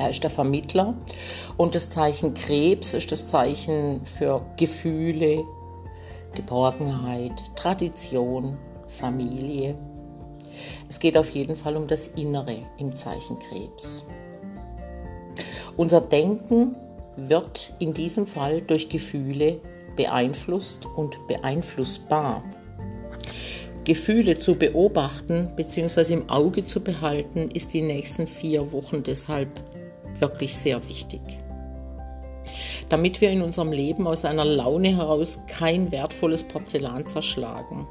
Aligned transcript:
Er 0.01 0.11
ist 0.11 0.23
der 0.23 0.30
Vermittler 0.30 0.95
und 1.57 1.75
das 1.75 1.91
Zeichen 1.91 2.33
Krebs 2.33 2.95
ist 2.95 3.11
das 3.11 3.27
Zeichen 3.27 4.07
für 4.07 4.43
Gefühle, 4.57 5.43
Geborgenheit, 6.35 7.33
Tradition, 7.57 8.57
Familie. 8.87 9.77
Es 10.88 11.01
geht 11.01 11.19
auf 11.19 11.30
jeden 11.30 11.57
Fall 11.57 11.77
um 11.77 11.88
das 11.88 12.07
Innere 12.07 12.59
im 12.79 12.95
Zeichen 12.95 13.41
Krebs. 13.41 14.07
Unser 15.77 16.01
Denken 16.01 16.77
wird 17.19 17.75
in 17.79 17.95
diesem 17.95 18.27
Fall 18.27 18.63
durch 18.63 18.89
Gefühle 18.89 19.61
beeinflusst 19.97 20.87
und 20.97 21.19
beeinflussbar. 21.27 22.45
Gefühle 23.85 24.38
zu 24.38 24.55
beobachten 24.55 25.49
bzw. 25.57 26.13
im 26.13 26.30
Auge 26.30 26.65
zu 26.66 26.80
behalten, 26.80 27.51
ist 27.51 27.73
die 27.73 27.80
nächsten 27.80 28.27
vier 28.27 28.73
Wochen 28.73 29.02
deshalb 29.02 29.49
wirklich 30.21 30.57
sehr 30.57 30.87
wichtig. 30.88 31.21
Damit 32.88 33.21
wir 33.21 33.30
in 33.30 33.43
unserem 33.43 33.73
Leben 33.73 34.07
aus 34.07 34.25
einer 34.25 34.45
Laune 34.45 34.97
heraus 34.97 35.41
kein 35.49 35.91
wertvolles 35.91 36.45
Porzellan 36.45 37.07
zerschlagen. 37.07 37.88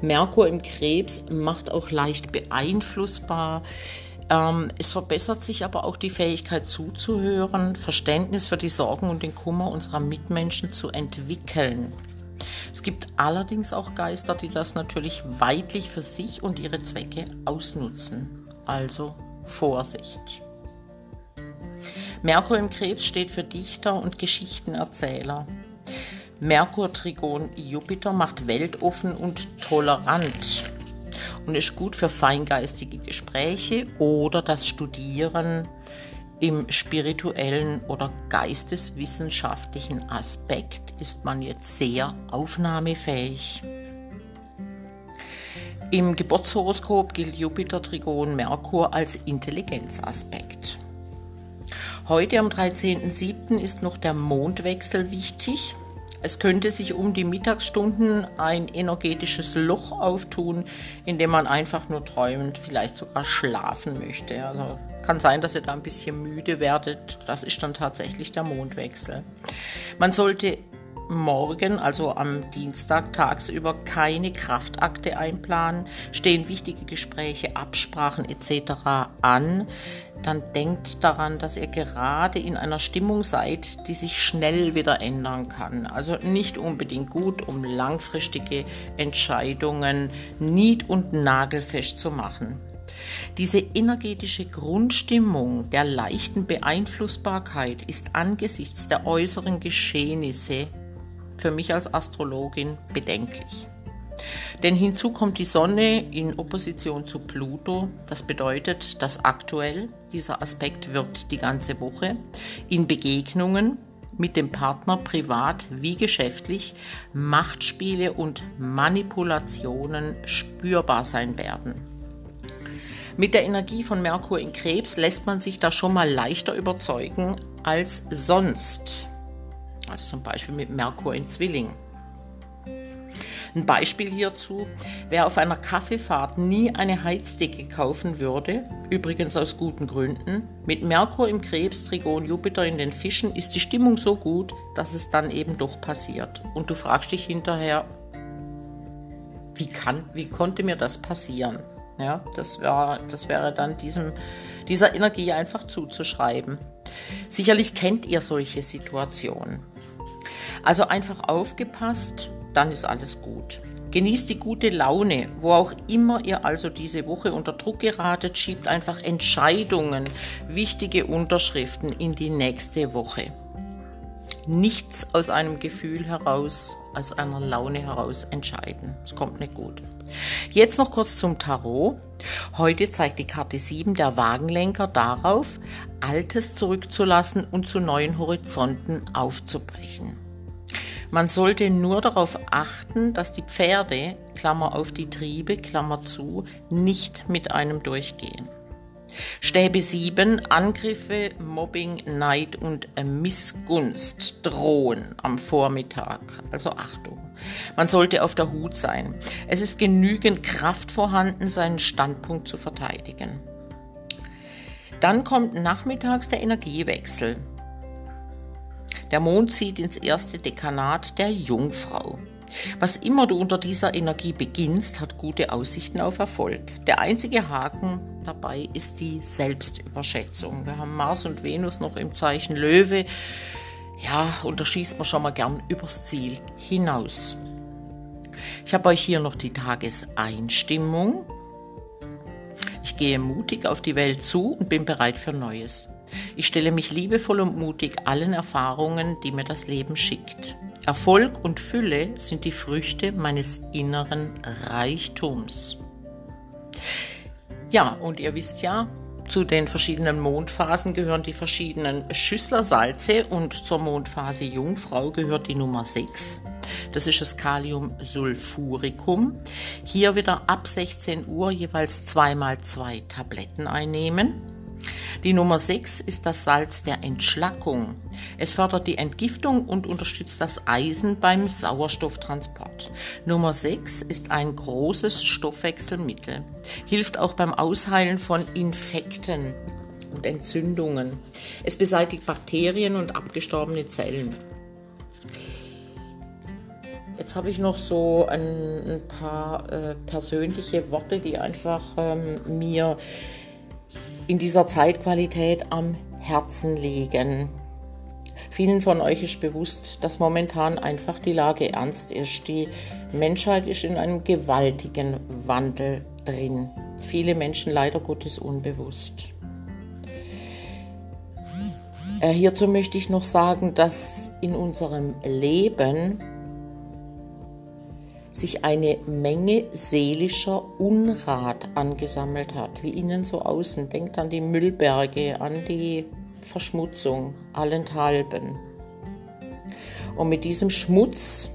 Merkur 0.00 0.48
im 0.48 0.62
Krebs 0.62 1.26
macht 1.30 1.70
auch 1.70 1.90
leicht 1.90 2.32
beeinflussbar, 2.32 3.62
ähm, 4.28 4.70
es 4.78 4.92
verbessert 4.92 5.44
sich 5.44 5.64
aber 5.64 5.84
auch 5.84 5.96
die 5.96 6.10
Fähigkeit 6.10 6.66
zuzuhören, 6.66 7.76
Verständnis 7.76 8.48
für 8.48 8.56
die 8.56 8.68
Sorgen 8.68 9.08
und 9.08 9.22
den 9.22 9.34
Kummer 9.34 9.70
unserer 9.70 10.00
Mitmenschen 10.00 10.72
zu 10.72 10.90
entwickeln. 10.90 11.92
Es 12.72 12.82
gibt 12.82 13.08
allerdings 13.16 13.72
auch 13.72 13.94
Geister, 13.94 14.34
die 14.34 14.48
das 14.48 14.74
natürlich 14.74 15.22
weitlich 15.26 15.88
für 15.88 16.02
sich 16.02 16.42
und 16.42 16.58
ihre 16.58 16.80
Zwecke 16.80 17.24
ausnutzen. 17.44 18.48
Also 18.66 19.14
Vorsicht. 19.44 20.20
Merkur 22.22 22.58
im 22.58 22.68
Krebs 22.68 23.04
steht 23.04 23.30
für 23.30 23.44
Dichter 23.44 23.94
und 23.94 24.18
Geschichtenerzähler. 24.18 25.46
Merkur 26.40 26.92
Trigon 26.92 27.50
Jupiter 27.54 28.12
macht 28.12 28.46
weltoffen 28.46 29.14
und 29.14 29.60
tolerant 29.62 30.64
und 31.46 31.54
ist 31.54 31.76
gut 31.76 31.96
für 31.96 32.08
feingeistige 32.08 32.98
Gespräche 32.98 33.86
oder 33.98 34.42
das 34.42 34.66
Studieren 34.66 35.68
im 36.40 36.70
spirituellen 36.70 37.80
oder 37.88 38.12
geisteswissenschaftlichen 38.28 40.08
Aspekt 40.10 40.92
ist 41.00 41.24
man 41.24 41.40
jetzt 41.40 41.78
sehr 41.78 42.14
aufnahmefähig. 42.30 43.62
Im 45.92 46.16
Geburtshoroskop 46.16 47.14
gilt 47.14 47.36
Jupiter, 47.36 47.80
Trigon, 47.80 48.34
Merkur 48.34 48.92
als 48.92 49.14
Intelligenzaspekt. 49.14 50.78
Heute 52.08 52.38
am 52.38 52.48
13.07. 52.48 53.58
ist 53.58 53.82
noch 53.82 53.96
der 53.96 54.12
Mondwechsel 54.12 55.10
wichtig. 55.10 55.74
Es 56.22 56.38
könnte 56.38 56.70
sich 56.70 56.94
um 56.94 57.14
die 57.14 57.24
Mittagsstunden 57.24 58.26
ein 58.38 58.68
energetisches 58.68 59.54
Loch 59.54 59.92
auftun, 59.92 60.64
in 61.04 61.18
dem 61.18 61.30
man 61.30 61.46
einfach 61.46 61.88
nur 61.88 62.04
träumend, 62.04 62.58
vielleicht 62.58 62.96
sogar 62.96 63.24
schlafen 63.24 63.98
möchte. 63.98 64.46
Also 64.46 64.78
kann 65.02 65.20
sein, 65.20 65.40
dass 65.40 65.54
ihr 65.54 65.60
da 65.60 65.72
ein 65.72 65.82
bisschen 65.82 66.22
müde 66.22 66.58
werdet. 66.58 67.18
Das 67.26 67.44
ist 67.44 67.62
dann 67.62 67.74
tatsächlich 67.74 68.32
der 68.32 68.42
Mondwechsel. 68.42 69.22
Man 69.98 70.12
sollte 70.12 70.58
morgen, 71.08 71.78
also 71.78 72.14
am 72.14 72.50
Dienstag 72.50 73.12
tagsüber, 73.12 73.74
keine 73.74 74.32
Kraftakte 74.32 75.18
einplanen, 75.18 75.86
stehen 76.12 76.48
wichtige 76.48 76.84
Gespräche, 76.84 77.56
Absprachen 77.56 78.24
etc. 78.28 78.72
an, 79.22 79.66
dann 80.22 80.42
denkt 80.54 81.04
daran, 81.04 81.38
dass 81.38 81.56
ihr 81.56 81.66
gerade 81.66 82.38
in 82.38 82.56
einer 82.56 82.78
Stimmung 82.78 83.22
seid, 83.22 83.86
die 83.88 83.94
sich 83.94 84.22
schnell 84.22 84.74
wieder 84.74 85.02
ändern 85.02 85.48
kann. 85.48 85.86
Also 85.86 86.16
nicht 86.16 86.58
unbedingt 86.58 87.10
gut, 87.10 87.46
um 87.46 87.64
langfristige 87.64 88.64
Entscheidungen 88.96 90.10
nied- 90.38 90.88
und 90.88 91.12
nagelfest 91.12 91.98
zu 91.98 92.10
machen. 92.10 92.60
Diese 93.36 93.58
energetische 93.58 94.46
Grundstimmung 94.46 95.68
der 95.70 95.84
leichten 95.84 96.46
Beeinflussbarkeit 96.46 97.82
ist 97.82 98.14
angesichts 98.14 98.88
der 98.88 99.06
äußeren 99.06 99.60
Geschehnisse 99.60 100.68
für 101.38 101.50
mich 101.50 101.72
als 101.74 101.92
Astrologin 101.92 102.78
bedenklich. 102.92 103.68
Denn 104.62 104.74
hinzu 104.74 105.12
kommt 105.12 105.38
die 105.38 105.44
Sonne 105.44 106.10
in 106.10 106.38
Opposition 106.38 107.06
zu 107.06 107.20
Pluto. 107.20 107.88
Das 108.06 108.22
bedeutet, 108.22 109.02
dass 109.02 109.24
aktuell 109.24 109.88
dieser 110.12 110.42
Aspekt 110.42 110.92
wirkt 110.94 111.30
die 111.30 111.36
ganze 111.36 111.80
Woche 111.80 112.16
in 112.68 112.86
Begegnungen 112.86 113.78
mit 114.18 114.36
dem 114.36 114.50
Partner 114.50 114.96
privat 114.96 115.66
wie 115.70 115.94
geschäftlich 115.94 116.74
Machtspiele 117.12 118.14
und 118.14 118.42
Manipulationen 118.58 120.16
spürbar 120.24 121.04
sein 121.04 121.36
werden. 121.36 121.74
Mit 123.18 123.34
der 123.34 123.44
Energie 123.44 123.82
von 123.82 124.02
Merkur 124.02 124.38
in 124.38 124.52
Krebs 124.52 124.96
lässt 124.96 125.26
man 125.26 125.40
sich 125.40 125.58
da 125.58 125.72
schon 125.72 125.92
mal 125.92 126.10
leichter 126.10 126.54
überzeugen 126.54 127.36
als 127.62 128.06
sonst 128.10 129.08
also 129.90 130.10
zum 130.10 130.22
Beispiel 130.22 130.54
mit 130.54 130.70
Merkur 130.70 131.14
in 131.14 131.28
Zwilling. 131.28 131.70
Ein 133.54 133.64
Beispiel 133.64 134.10
hierzu, 134.10 134.66
wer 135.08 135.26
auf 135.26 135.38
einer 135.38 135.56
Kaffeefahrt 135.56 136.36
nie 136.36 136.74
eine 136.74 137.02
Heizdecke 137.04 137.66
kaufen 137.68 138.20
würde, 138.20 138.64
übrigens 138.90 139.34
aus 139.34 139.56
guten 139.56 139.86
Gründen, 139.86 140.46
mit 140.66 140.82
Merkur 140.84 141.26
im 141.26 141.40
Krebs, 141.40 141.84
Trigon, 141.84 142.26
Jupiter 142.26 142.66
in 142.66 142.76
den 142.76 142.92
Fischen 142.92 143.34
ist 143.34 143.54
die 143.54 143.60
Stimmung 143.60 143.96
so 143.96 144.16
gut, 144.16 144.52
dass 144.74 144.94
es 144.94 145.10
dann 145.10 145.30
eben 145.30 145.56
doch 145.56 145.80
passiert. 145.80 146.42
Und 146.54 146.68
du 146.68 146.74
fragst 146.74 147.12
dich 147.12 147.24
hinterher, 147.24 147.86
wie, 149.54 149.68
kann, 149.68 150.04
wie 150.12 150.28
konnte 150.28 150.62
mir 150.62 150.76
das 150.76 150.98
passieren? 150.98 151.60
Ja, 151.98 152.22
das, 152.36 152.60
wär, 152.60 152.98
das 153.10 153.26
wäre 153.26 153.54
dann 153.54 153.78
diesem, 153.78 154.12
dieser 154.68 154.94
Energie 154.94 155.32
einfach 155.32 155.66
zuzuschreiben. 155.66 156.58
Sicherlich 157.28 157.74
kennt 157.74 158.06
ihr 158.06 158.20
solche 158.20 158.62
Situationen. 158.62 159.60
Also 160.62 160.88
einfach 160.88 161.28
aufgepasst, 161.28 162.30
dann 162.54 162.72
ist 162.72 162.84
alles 162.84 163.20
gut. 163.22 163.60
Genießt 163.92 164.28
die 164.28 164.38
gute 164.38 164.68
Laune, 164.70 165.28
wo 165.40 165.52
auch 165.52 165.72
immer 165.86 166.24
ihr 166.24 166.44
also 166.44 166.68
diese 166.68 167.06
Woche 167.06 167.32
unter 167.32 167.52
Druck 167.52 167.78
geratet, 167.78 168.36
schiebt 168.36 168.66
einfach 168.66 169.00
Entscheidungen, 169.00 170.04
wichtige 170.48 171.06
Unterschriften 171.06 171.92
in 171.92 172.14
die 172.14 172.30
nächste 172.30 172.92
Woche. 172.94 173.32
Nichts 174.46 175.14
aus 175.14 175.30
einem 175.30 175.60
Gefühl 175.60 176.04
heraus, 176.04 176.76
aus 176.94 177.12
einer 177.12 177.40
Laune 177.40 177.80
heraus 177.80 178.24
entscheiden. 178.24 178.94
Es 179.04 179.14
kommt 179.14 179.40
nicht 179.40 179.54
gut. 179.54 179.82
Jetzt 180.50 180.78
noch 180.78 180.90
kurz 180.90 181.16
zum 181.16 181.38
Tarot. 181.38 181.96
Heute 182.56 182.90
zeigt 182.90 183.18
die 183.18 183.26
Karte 183.26 183.58
7 183.58 183.94
der 183.94 184.16
Wagenlenker 184.16 184.86
darauf, 184.86 185.48
Altes 186.00 186.54
zurückzulassen 186.54 187.46
und 187.50 187.68
zu 187.68 187.80
neuen 187.80 188.18
Horizonten 188.18 189.02
aufzubrechen. 189.14 190.16
Man 191.10 191.28
sollte 191.28 191.70
nur 191.70 192.00
darauf 192.00 192.38
achten, 192.50 193.14
dass 193.14 193.32
die 193.32 193.42
Pferde, 193.42 194.16
Klammer 194.34 194.74
auf 194.74 194.92
die 194.92 195.08
Triebe, 195.08 195.56
Klammer 195.56 196.04
zu, 196.04 196.44
nicht 196.68 197.28
mit 197.28 197.52
einem 197.52 197.82
durchgehen. 197.82 198.48
Stäbe 199.40 199.82
7, 199.82 200.46
Angriffe, 200.46 201.30
Mobbing, 201.38 202.02
Neid 202.06 202.56
und 202.56 202.88
Missgunst 203.04 204.40
drohen 204.42 205.14
am 205.22 205.38
Vormittag. 205.38 206.20
Also 206.50 206.70
Achtung. 206.70 207.20
Man 207.76 207.88
sollte 207.88 208.22
auf 208.22 208.34
der 208.34 208.52
Hut 208.52 208.76
sein. 208.76 209.14
Es 209.46 209.60
ist 209.60 209.78
genügend 209.78 210.42
Kraft 210.42 210.90
vorhanden, 210.90 211.50
seinen 211.50 211.78
Standpunkt 211.78 212.48
zu 212.48 212.56
verteidigen. 212.56 213.40
Dann 215.00 215.24
kommt 215.24 215.54
nachmittags 215.54 216.28
der 216.28 216.42
Energiewechsel. 216.42 217.36
Der 219.10 219.20
Mond 219.20 219.52
zieht 219.52 219.78
ins 219.78 219.96
erste 219.96 220.38
Dekanat 220.38 221.18
der 221.18 221.30
Jungfrau. 221.30 222.18
Was 222.78 222.96
immer 222.96 223.26
du 223.26 223.38
unter 223.38 223.58
dieser 223.58 223.94
Energie 223.94 224.32
beginnst, 224.32 225.00
hat 225.00 225.18
gute 225.18 225.52
Aussichten 225.52 226.00
auf 226.00 226.18
Erfolg. 226.18 226.60
Der 226.86 227.00
einzige 227.00 227.48
Haken 227.48 228.00
dabei 228.24 228.68
ist 228.72 229.00
die 229.00 229.20
Selbstüberschätzung. 229.22 230.66
Wir 230.66 230.78
haben 230.78 230.96
Mars 230.96 231.26
und 231.26 231.42
Venus 231.42 231.80
noch 231.80 231.96
im 231.96 232.14
Zeichen 232.14 232.56
Löwe. 232.56 233.06
Ja, 233.98 234.34
und 234.42 234.60
da 234.60 234.64
schießt 234.64 234.98
man 234.98 235.04
schon 235.04 235.22
mal 235.22 235.30
gern 235.30 235.62
übers 235.68 236.04
Ziel 236.04 236.38
hinaus. 236.56 237.36
Ich 238.64 238.74
habe 238.74 238.88
euch 238.90 239.00
hier 239.00 239.20
noch 239.20 239.36
die 239.36 239.52
Tageseinstimmung. 239.52 241.24
Ich 242.82 242.96
gehe 242.96 243.18
mutig 243.18 243.66
auf 243.66 243.80
die 243.80 243.94
Welt 243.94 244.24
zu 244.24 244.52
und 244.52 244.68
bin 244.68 244.84
bereit 244.84 245.18
für 245.18 245.32
Neues. 245.32 245.88
Ich 246.36 246.46
stelle 246.46 246.72
mich 246.72 246.90
liebevoll 246.90 247.40
und 247.40 247.56
mutig 247.56 247.96
allen 248.04 248.32
Erfahrungen, 248.32 249.16
die 249.22 249.32
mir 249.32 249.44
das 249.44 249.68
Leben 249.68 249.96
schickt. 249.96 250.56
Erfolg 250.86 251.44
und 251.44 251.58
Fülle 251.58 252.10
sind 252.16 252.44
die 252.44 252.52
Früchte 252.52 253.12
meines 253.12 253.58
inneren 253.72 254.34
Reichtums. 254.66 255.78
Ja, 257.70 257.96
und 258.00 258.20
ihr 258.20 258.34
wisst 258.34 258.62
ja, 258.62 258.88
zu 259.28 259.42
den 259.42 259.66
verschiedenen 259.66 260.20
Mondphasen 260.20 260.94
gehören 260.94 261.24
die 261.24 261.32
verschiedenen 261.32 262.04
Schüsslersalze 262.14 263.26
und 263.26 263.54
zur 263.54 263.78
Mondphase 263.78 264.44
Jungfrau 264.44 265.10
gehört 265.10 265.48
die 265.48 265.56
Nummer 265.56 265.84
6. 265.84 266.42
Das 266.92 267.08
ist 267.08 267.20
das 267.20 267.36
Kaliumsulfuricum. 267.36 269.40
Hier 269.84 270.14
wieder 270.14 270.48
ab 270.48 270.68
16 270.68 271.26
Uhr 271.26 271.50
jeweils 271.50 272.06
zweimal 272.06 272.58
zwei 272.58 273.02
Tabletten 273.08 273.66
einnehmen. 273.66 274.55
Die 275.24 275.32
Nummer 275.32 275.58
6 275.58 276.00
ist 276.00 276.26
das 276.26 276.44
Salz 276.44 276.82
der 276.82 277.02
Entschlackung. 277.02 277.96
Es 278.38 278.54
fördert 278.54 278.86
die 278.86 278.98
Entgiftung 278.98 279.66
und 279.66 279.86
unterstützt 279.86 280.40
das 280.40 280.66
Eisen 280.66 281.18
beim 281.18 281.48
Sauerstofftransport. 281.48 282.92
Nummer 283.24 283.54
6 283.54 284.02
ist 284.02 284.30
ein 284.30 284.54
großes 284.54 285.24
Stoffwechselmittel, 285.24 286.42
hilft 286.86 287.18
auch 287.18 287.32
beim 287.32 287.54
Ausheilen 287.54 288.18
von 288.18 288.44
Infekten 288.54 289.54
und 290.14 290.26
Entzündungen. 290.26 291.18
Es 291.64 291.76
beseitigt 291.76 292.26
Bakterien 292.26 292.96
und 292.96 293.16
abgestorbene 293.16 293.86
Zellen. 293.86 294.36
Jetzt 297.18 297.34
habe 297.34 297.48
ich 297.48 297.58
noch 297.58 297.76
so 297.76 298.26
ein, 298.26 298.40
ein 298.88 299.08
paar 299.08 299.72
äh, 299.72 299.94
persönliche 300.06 300.90
Worte, 300.90 301.18
die 301.18 301.38
einfach 301.38 301.82
ähm, 301.96 302.36
mir 302.46 302.98
in 304.26 304.38
dieser 304.38 304.68
Zeitqualität 304.68 305.66
am 305.70 305.96
Herzen 306.18 306.76
liegen. 306.76 307.48
Vielen 308.50 308.80
von 308.80 309.00
euch 309.00 309.22
ist 309.22 309.40
bewusst, 309.40 309.98
dass 310.02 310.18
momentan 310.18 310.78
einfach 310.78 311.18
die 311.18 311.32
Lage 311.32 311.72
ernst 311.72 312.12
ist. 312.12 312.48
Die 312.48 312.68
Menschheit 313.12 313.66
ist 313.66 313.84
in 313.84 313.96
einem 313.96 314.24
gewaltigen 314.24 315.16
Wandel 315.46 316.04
drin. 316.24 316.70
Viele 316.98 317.34
Menschen 317.34 317.72
leider 317.72 318.00
Gottes 318.00 318.38
unbewusst. 318.38 319.32
Äh, 322.20 322.30
hierzu 322.30 322.66
möchte 322.66 322.98
ich 322.98 323.10
noch 323.10 323.24
sagen, 323.24 323.74
dass 323.74 324.30
in 324.40 324.54
unserem 324.54 325.14
Leben 325.22 326.18
sich 328.36 328.64
eine 328.64 328.98
Menge 329.06 329.64
seelischer 329.72 330.62
Unrat 330.78 331.68
angesammelt 331.74 332.54
hat, 332.54 332.82
wie 332.82 332.90
innen 332.90 333.24
so 333.24 333.40
außen. 333.40 333.88
Denkt 333.88 334.18
an 334.18 334.30
die 334.30 334.40
Müllberge, 334.40 335.40
an 335.40 335.64
die 335.68 336.04
Verschmutzung 336.42 337.34
allenthalben. 337.52 338.56
Und 340.16 340.28
mit 340.28 340.44
diesem 340.44 340.70
Schmutz 340.70 341.50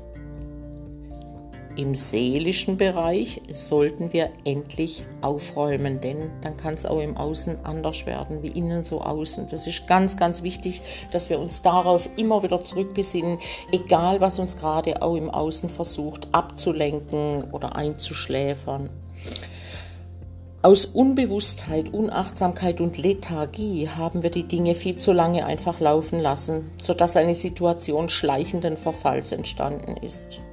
im 1.76 1.96
seelischen 1.96 2.78
Bereich 2.78 3.42
sollten 3.50 4.14
wir 4.14 4.30
endlich 4.46 5.06
aufräumen, 5.22 6.02
denn 6.02 6.30
dann 6.42 6.58
kann 6.58 6.74
es 6.74 6.86
auch 6.86 7.00
im 7.00 7.18
Außen 7.18 7.64
anders 7.66 8.06
werden, 8.06 8.44
wie 8.44 8.50
innen 8.50 8.84
so 8.84 9.02
außen. 9.02 9.48
Das 9.50 9.68
ist 9.68 9.88
ganz, 9.88 10.18
ganz 10.18 10.44
wichtig, 10.44 10.82
dass 11.12 11.30
wir 11.30 11.40
uns 11.40 11.62
darauf 11.62 12.10
immer 12.18 12.44
wieder 12.44 12.64
zurückbesinnen, 12.64 13.40
egal 13.72 14.22
was 14.22 14.40
uns 14.40 14.58
gerade 14.58 15.02
auch 15.02 15.16
im 15.16 15.30
Außen 15.30 15.70
versucht 15.70 16.28
abzulenken 16.32 17.52
oder 17.52 17.76
einzuschläfern. 17.76 18.90
Aus 20.64 20.86
Unbewusstheit, 20.86 21.92
Unachtsamkeit 21.92 22.82
und 22.82 23.00
Lethargie 23.00 23.90
haben 23.90 24.22
wir 24.22 24.30
die 24.30 24.48
Dinge 24.48 24.76
viel 24.76 24.96
zu 24.96 25.12
lange 25.12 25.44
einfach 25.48 25.80
laufen 25.80 26.20
lassen, 26.20 26.70
sodass 26.78 27.18
eine 27.18 27.34
Situation 27.34 28.10
schleichenden 28.10 28.78
Verfalls 28.78 29.32
entstanden 29.32 29.98
ist. 29.98 30.44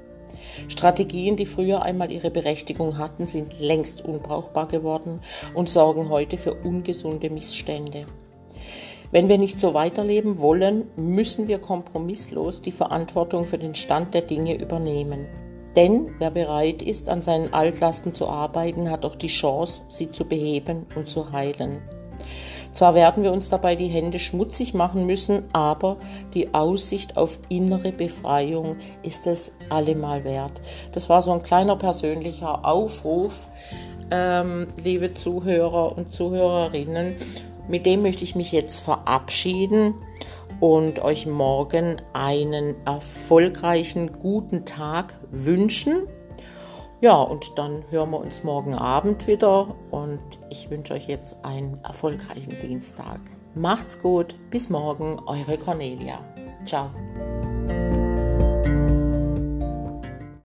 Strategien, 0.67 1.37
die 1.37 1.47
früher 1.47 1.83
einmal 1.83 2.11
ihre 2.11 2.31
Berechtigung 2.31 2.99
hatten, 2.99 3.27
sind 3.27 3.61
längst 3.61 4.05
unbrauchbar 4.05 4.67
geworden 4.69 5.21
und 5.55 5.71
sorgen 5.71 6.09
heute 6.09 6.37
für 6.37 6.55
ungesunde 6.55 7.31
Missstände. 7.31 8.07
Wenn 9.11 9.29
wir 9.29 9.39
nicht 9.39 9.59
so 9.59 9.73
weiterleben 9.73 10.39
wollen, 10.39 10.85
müssen 10.97 11.49
wir 11.49 11.59
kompromisslos 11.59 12.61
die 12.61 12.73
Verantwortung 12.73 13.45
für 13.45 13.59
den 13.59 13.75
Stand 13.75 14.13
der 14.13 14.23
Dinge 14.23 14.61
übernehmen. 14.61 15.27
Denn 15.77 16.11
wer 16.19 16.31
bereit 16.31 16.83
ist, 16.83 17.09
an 17.09 17.23
seinen 17.23 17.55
Altlasten 17.55 18.13
zu 18.13 18.29
arbeiten, 18.29 18.91
hat 18.91 19.05
auch 19.05 19.17
die 19.17 19.29
Chance, 19.29 19.83
sie 19.89 20.13
zu 20.13 20.27
beheben 20.27 20.87
und 20.95 21.09
zu 21.09 21.33
heilen. 21.33 21.81
Zwar 22.71 22.95
werden 22.95 23.23
wir 23.23 23.33
uns 23.33 23.49
dabei 23.49 23.77
die 23.77 23.89
Hände 23.89 24.19
schmutzig 24.19 24.75
machen 24.75 25.07
müssen, 25.07 25.45
aber 25.53 25.97
die 26.35 26.55
Aussicht 26.55 27.17
auf 27.17 27.39
innere 27.49 27.93
Befreiung 27.93 28.77
ist 29.03 29.27
es 29.27 29.53
allemal 29.69 30.25
wert. 30.25 30.61
Das 30.93 31.09
war 31.09 31.23
so 31.23 31.33
ein 31.33 31.43
kleiner 31.43 31.77
persönlicher 31.77 32.65
Aufruf, 32.65 33.49
ähm, 34.11 34.67
liebe 34.83 35.15
Zuhörer 35.15 35.97
und 35.97 36.15
Zuhörerinnen. 36.15 37.17
Mit 37.69 37.85
dem 37.85 38.03
möchte 38.03 38.25
ich 38.25 38.35
mich 38.35 38.53
jetzt 38.53 38.81
verabschieden 38.81 39.95
und 40.61 41.01
euch 41.01 41.27
morgen 41.27 41.97
einen 42.13 42.75
erfolgreichen, 42.87 44.19
guten 44.19 44.65
Tag 44.65 45.21
wünschen. 45.31 46.03
Ja, 47.01 47.23
und 47.23 47.57
dann 47.59 47.85
hören 47.91 48.11
wir 48.11 48.19
uns 48.19 48.43
morgen 48.43 48.75
Abend 48.75 49.29
wieder 49.29 49.77
und 49.93 50.21
ich 50.51 50.69
wünsche 50.69 50.95
euch 50.95 51.07
jetzt 51.07 51.45
einen 51.45 51.79
erfolgreichen 51.85 52.57
Dienstag. 52.61 53.21
Macht's 53.55 54.03
gut, 54.03 54.35
bis 54.51 54.69
morgen, 54.69 55.21
eure 55.27 55.59
Cornelia. 55.59 56.21
Ciao. 56.65 56.91